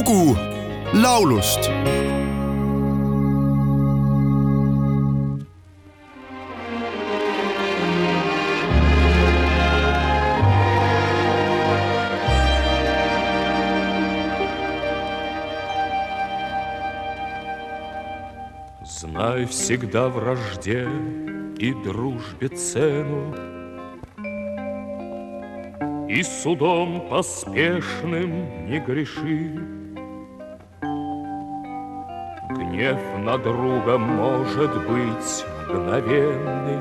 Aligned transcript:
lugu 0.00 0.36
laulust 0.94 1.70
Знай 18.84 19.44
всегда 19.46 20.08
вражде 20.08 20.88
и 21.58 21.72
дружбе 21.84 22.48
цену, 22.48 23.34
И 26.08 26.22
судом 26.22 27.08
поспешным 27.08 28.66
не 28.68 28.78
греши. 28.78 29.79
Гнев 32.50 32.98
на 33.18 33.38
друга 33.38 33.96
может 33.96 34.74
быть 34.88 35.44
мгновенный, 35.68 36.80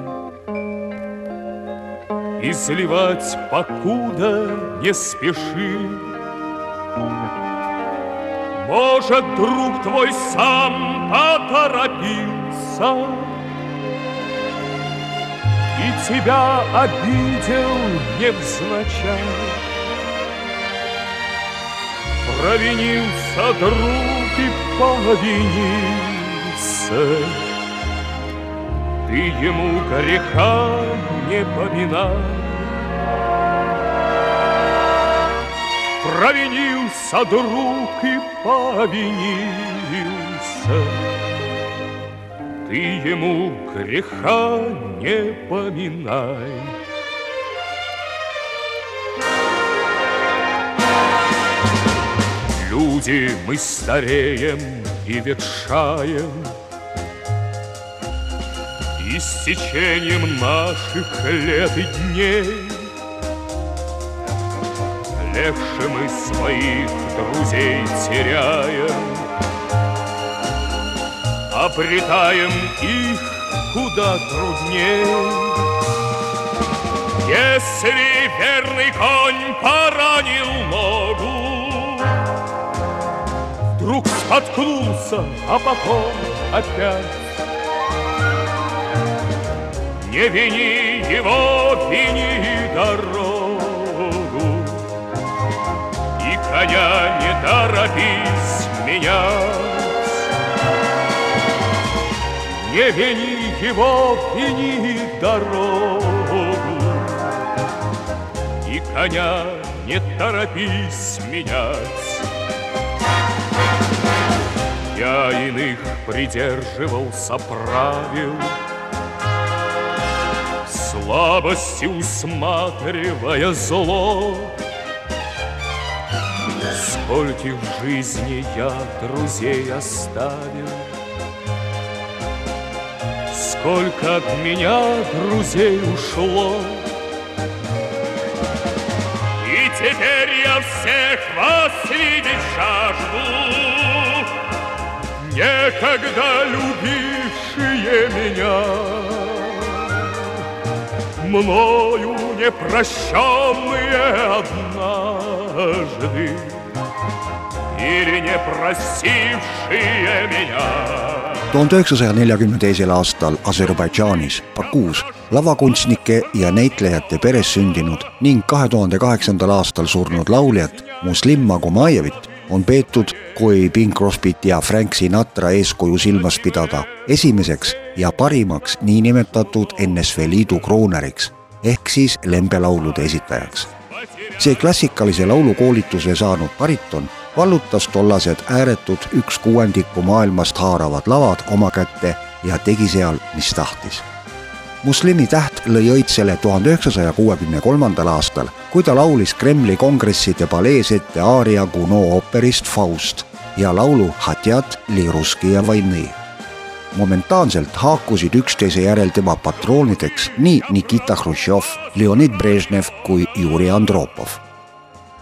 И 2.41 2.51
сливать 2.53 3.37
покуда 3.51 4.49
не 4.81 4.91
спеши. 4.93 5.77
Может, 8.67 9.23
друг 9.35 9.83
твой 9.83 10.11
сам 10.33 11.11
поторопился 11.11 13.07
И 15.77 16.07
тебя 16.07 16.61
обидел 16.73 17.69
невзначай. 18.19 19.19
Провинился 22.41 23.53
друг 23.59 24.18
и 24.79 24.81
повинился, 24.81 25.41
Ты 29.07 29.17
ему 29.43 29.81
греха 29.89 30.85
не 31.29 31.41
поминай. 31.45 32.17
Провинился 36.03 37.19
друг 37.25 37.89
и 38.03 38.19
повинился, 38.43 39.19
Ты 42.67 42.77
ему 43.09 43.51
греха 43.73 44.59
не 44.99 45.33
поминай. 45.49 46.51
Люди, 52.69 53.31
мы 53.47 53.57
стареем 53.57 54.59
и 55.07 55.19
ветшаем, 55.19 56.31
И 59.03 59.19
с 59.19 59.43
течением 59.43 60.37
наших 60.37 61.25
лет 61.25 61.71
и 61.75 61.81
дней 61.81 62.43
Легче 65.33 65.87
мы 65.87 66.07
своих 66.07 66.89
друзей 67.17 67.83
теряем, 68.07 68.93
Обретаем 71.51 72.51
их 72.83 73.19
куда 73.73 74.17
трудней. 74.29 75.05
Если 77.27 78.29
верный 78.39 78.91
конь 78.91 79.55
поранил 79.59 80.67
ногу, 80.69 80.88
споткнулся, 84.39 85.23
а 85.49 85.59
потом 85.59 86.11
опять. 86.53 87.05
Не 90.09 90.27
вини 90.29 91.03
его, 91.11 91.89
вини 91.89 92.69
дорогу. 92.73 93.59
И 96.21 96.35
коня 96.51 97.19
не 97.21 97.47
торопись 97.47 98.67
менять. 98.85 99.55
Не 102.73 102.91
вини 102.91 103.53
его, 103.61 104.17
вини 104.35 104.99
дорогу. 105.21 106.55
И 108.67 108.81
коня 108.93 109.43
не 109.85 109.99
торопись 110.17 111.19
менять 111.29 112.28
Я 114.99 115.31
иных 115.47 115.79
придерживался 116.05 117.37
правил 117.37 118.35
Слабости 120.67 121.85
усматривая 121.85 123.53
зло. 123.53 124.35
Скольких 126.75 127.53
в 127.53 127.81
жизни 127.85 128.45
я 128.57 128.73
друзей 129.01 129.71
оставил. 129.71 130.67
Сколько 133.33 134.17
от 134.17 134.37
меня 134.43 134.83
друзей 135.13 135.79
ушло. 135.93 136.57
И 139.47 139.69
теперь 139.77 140.41
я 140.43 140.59
всех 140.59 141.19
вас 141.37 141.71
видеть 141.89 142.43
жажду 142.53 143.88
Некогда 145.38 146.44
любившие 146.54 148.08
меня 148.16 148.58
Мною 151.26 152.14
непрощенные 152.38 154.02
однажды 154.38 156.24
Или 157.78 158.20
не 158.20 158.38
простившие 158.38 160.28
меня 160.28 160.94
tuhande 161.54 161.76
üheksasaja 161.78 162.12
neljakümne 162.12 162.58
teisel 162.58 162.90
aastal 162.90 163.36
Aserbaidžaanis 163.46 164.40
Bakuus 164.56 165.04
lavakunstnike 165.30 166.22
ja 166.34 166.50
näitlejate 166.50 167.18
peres 167.22 167.52
sündinud 167.54 168.02
ning 168.26 168.42
kahe 168.50 168.66
tuhande 168.68 168.98
kaheksandal 168.98 169.52
aastal 169.60 169.86
surnud 169.86 170.28
lauljat 170.34 170.82
Muslim 171.02 171.46
Magomajevit 171.46 172.26
on 172.50 172.64
peetud, 172.64 173.14
kui 173.39 173.69
Bing 173.69 173.93
Crosbyt 173.93 174.45
ja 174.45 174.61
Frank 174.61 174.93
Sinatra 174.93 175.49
eeskuju 175.49 175.97
silmas 175.97 176.39
pidada, 176.39 176.83
esimeseks 177.07 177.75
ja 177.97 178.11
parimaks 178.11 178.77
niinimetatud 178.81 179.73
NSV 179.87 180.27
Liidu 180.27 180.59
krooneriks 180.59 181.31
ehk 181.63 181.89
siis 181.89 182.19
lembelaulude 182.25 183.05
esitajaks. 183.05 183.67
see 184.39 184.55
klassikalise 184.55 185.25
laulukoolituse 185.25 186.15
saanud 186.15 186.49
bariton 186.59 187.09
vallutas 187.37 187.87
tollased 187.87 188.37
ääretud 188.49 189.07
üks 189.17 189.39
kuuendikku 189.39 190.01
maailmast 190.01 190.57
haaravad 190.57 191.07
lavad 191.07 191.39
oma 191.51 191.71
kätte 191.71 192.15
ja 192.43 192.57
tegi 192.57 192.87
seal, 192.87 193.17
mis 193.35 193.53
tahtis. 193.55 194.03
Muslimi 194.83 195.27
täht 195.27 195.63
lõi 195.67 195.89
õitsele 195.91 196.37
tuhande 196.37 196.69
üheksasaja 196.71 197.13
kuuekümne 197.13 197.61
kolmandal 197.61 198.07
aastal, 198.07 198.47
kui 198.71 198.83
ta 198.83 198.95
laulis 198.95 199.33
Kremli 199.33 199.75
kongresside 199.77 200.47
palees 200.47 200.91
ette 200.91 201.19
aaria 201.19 201.67
Gounod 201.67 202.13
ooperist 202.15 202.67
Faust 202.67 203.28
ja 203.57 203.75
laulu 203.75 204.09
Hatjat 204.19 204.79
li 204.87 205.11
Ruskija 205.11 205.67
vojni 205.67 206.09
momentaanselt 206.97 207.75
haakusid 207.75 208.35
üksteise 208.35 208.81
järel 208.81 209.09
tema 209.13 209.35
patroonideks 209.35 210.31
nii 210.37 210.61
Nikita 210.69 211.15
Hruštšov, 211.15 211.65
Leonid 211.95 212.37
Brežnev 212.37 212.89
kui 213.05 213.25
Juri 213.35 213.69
Andropov 213.71 214.39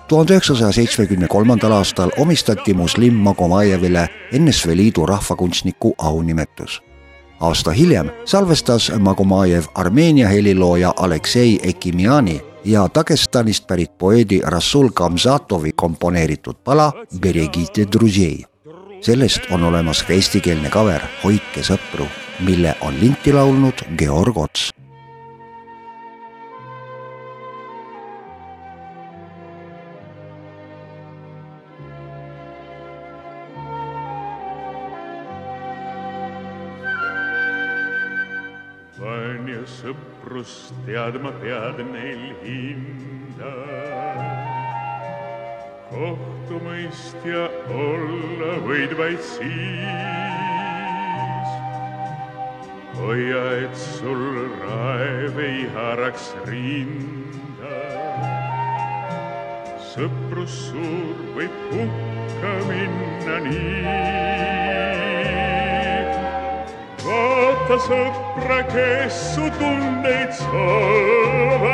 tuhande 0.07 0.33
üheksasaja 0.33 0.71
seitsmekümne 0.71 1.27
kolmandal 1.27 1.71
aastal 1.71 2.12
omistati 2.18 2.74
Muslim 2.74 3.13
Magomajevile 3.13 4.07
NSV 4.39 4.75
Liidu 4.75 5.06
rahvakunstniku 5.06 5.95
aunimetus. 5.97 6.81
aasta 7.39 7.71
hiljem 7.71 8.09
salvestas 8.25 8.91
Magomajev 9.00 9.63
Armeenia 9.75 10.27
helilooja 10.27 10.94
Aleksei 10.97 11.59
Ekimiani 11.63 12.41
ja 12.67 12.87
Dagestanist 12.95 13.67
pärit 13.67 13.97
poeedi 13.97 14.41
Rasul 14.43 14.89
Kamzatovi 14.93 15.71
komponeeritud 15.75 16.55
pala 16.63 16.91
Beregite 17.21 17.85
Druzei. 17.91 18.45
sellest 19.01 19.41
on 19.51 19.63
olemas 19.63 20.03
ka 20.03 20.13
eestikeelne 20.13 20.69
cover 20.69 21.01
Hoidke 21.23 21.61
sõpru, 21.63 22.07
mille 22.39 22.75
on 22.81 22.99
linti 22.99 23.33
laulnud 23.33 23.85
Georg 23.97 24.37
Ots 24.37 24.71
sõprust 39.67 40.75
teadma 40.85 41.31
pead 41.41 41.81
neil 41.91 42.23
hinda. 42.43 43.53
kohtumõistja 45.87 47.43
olla 47.71 48.51
võid 48.67 48.95
vaid 48.99 49.21
siis. 49.23 50.05
hoia, 52.97 53.43
et 53.63 53.75
sul 53.77 54.23
raev 54.61 55.39
ei 55.39 55.65
haaraks 55.75 56.31
rinda. 56.51 57.81
sõprus 59.93 60.61
suur 60.69 61.27
võib 61.35 61.59
hukka 61.73 62.55
minna 62.71 63.41
nii. 63.49 65.06
Vaata 67.07 67.77
sõpra, 67.88 68.59
kes 68.71 69.15
su 69.33 69.45
tundeid 69.59 70.31
solvas 70.42 71.68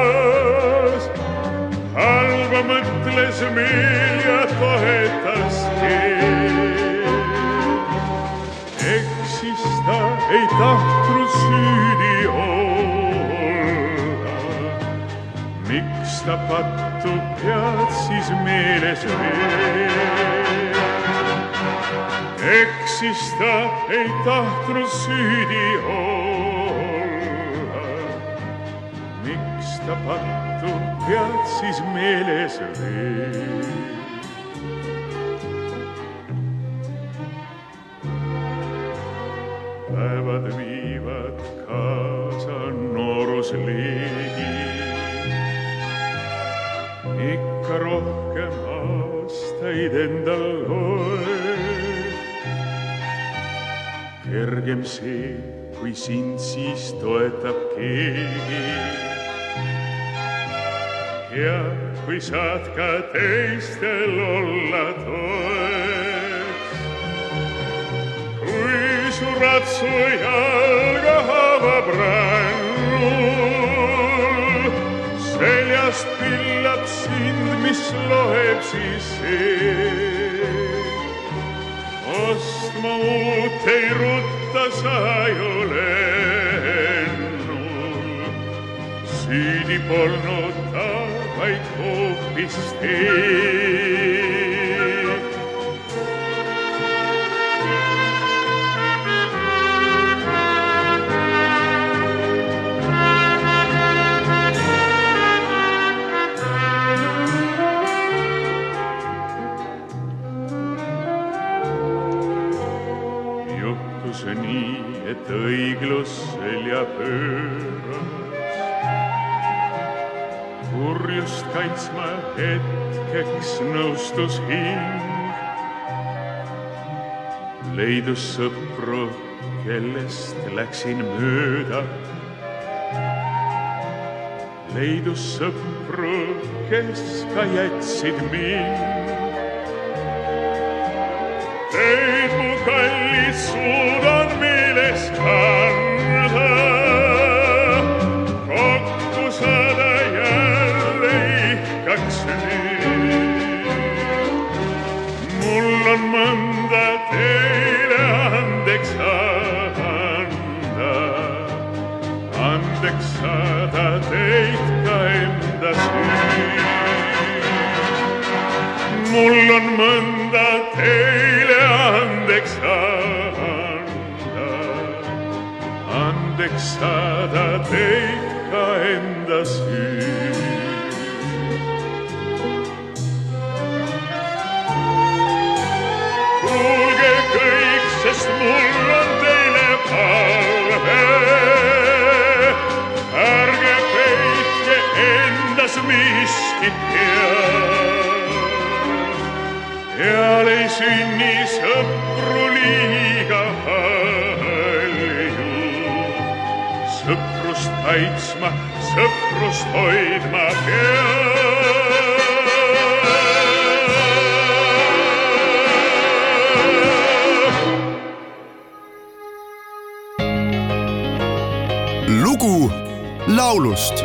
halba 1.97 2.61
mõtles 2.69 3.37
meel 3.55 4.17
ja 4.27 4.41
toetas 4.53 5.57
keelt. 5.79 6.81
eksis 8.93 9.63
ta 9.87 9.99
ei 10.37 10.45
tahtnud 10.57 11.29
süüdi 11.37 12.17
olla. 12.33 13.55
miks 15.69 16.13
ta 16.27 16.35
pattu 16.49 17.13
pead 17.41 17.89
siis 18.03 18.27
meeles 18.45 19.01
veel? 19.07 20.22
Eksis 22.93 23.33
ta 23.39 23.53
ei 23.89 24.09
tahtnud 24.25 24.87
süüdi 24.87 25.67
olla. 25.87 27.85
miks 29.25 29.79
ta 29.85 29.95
pattu 30.05 30.71
pead 31.07 31.45
siis 31.59 31.81
meeles 31.93 32.59
veel? 32.79 33.65
päevad 39.89 40.45
viivad 40.57 41.39
kaasa 41.67 42.59
noorusliigi. 42.93 44.53
ikka 47.33 47.75
rohkem 47.85 48.53
aastaid 48.77 49.93
endal 50.05 50.52
kergem 54.63 54.85
see, 54.85 55.35
kui 55.79 55.93
sind 55.93 56.39
siis 56.39 56.93
toetab 57.01 57.55
keegi. 57.75 58.63
ja 61.35 61.59
kui 62.05 62.19
saad 62.21 62.63
ka 62.75 63.01
teistel 63.11 64.19
olla 64.23 64.85
toeks 65.03 66.71
kui 68.39 69.11
su 69.17 69.29
ratsu 69.41 69.91
jalga 70.23 71.17
haavab 71.29 71.87
rännul, 71.97 73.09
seljast 75.31 76.07
pillab 76.21 76.83
sind, 76.99 77.43
mis 77.65 77.83
loeb 78.11 78.61
siis 78.69 79.05
sees. 79.17 80.87
ostma 82.21 82.93
uut 82.95 83.67
ei 83.75 83.89
rutta 83.99 84.42
assai 84.65 85.37
olenno 85.39 86.61
si 89.03 89.63
di 89.65 89.79
polno 89.79 90.51
dava 90.71 91.49
i 91.49 91.59
coppi 91.75 92.47
et 115.23 115.29
õiglus 115.31 116.11
selja 116.33 116.83
pööras. 116.97 118.09
kurjust 120.73 121.45
kaitsma 121.53 122.07
hetkeks 122.35 123.51
nõustus 123.71 124.39
hing. 124.49 125.35
leidus 127.77 128.25
sõpru, 128.35 129.07
kellest 129.63 130.35
läksin 130.57 131.05
mööda. 131.15 131.83
leidus 134.75 135.37
sõpru, 135.37 136.17
kes 136.69 137.23
ka 137.35 137.47
jätsid 137.55 138.19
mind 138.31 138.92
andeks 162.83 163.05
saada 163.19 163.87
teid 164.09 164.63
ka 164.85 164.97
enda 165.19 165.71
süü 165.83 166.47
mul 169.11 169.53
on 169.57 169.69
mõnda 169.79 170.49
teile 170.75 171.59
andeks 171.75 172.57
anda, 172.73 174.49
andeks 176.01 176.67
saada 176.75 177.47
teid 177.71 178.27
ka 178.51 178.67
enda 178.91 179.39
süü. 179.45 180.62
Miskit 196.63 196.73
head 196.93 197.13
seal 199.97 200.47
ei 200.47 200.69
sünni 200.69 201.33
sõpru 201.47 202.45
liiga 202.55 203.43
palju. 203.65 203.99
sõprust 206.97 207.73
kaitsma, 207.85 208.49
sõprust 208.91 209.67
hoidma 209.75 210.47
peab. 210.65 211.33
lugu 222.23 222.71
laulust 223.27 224.03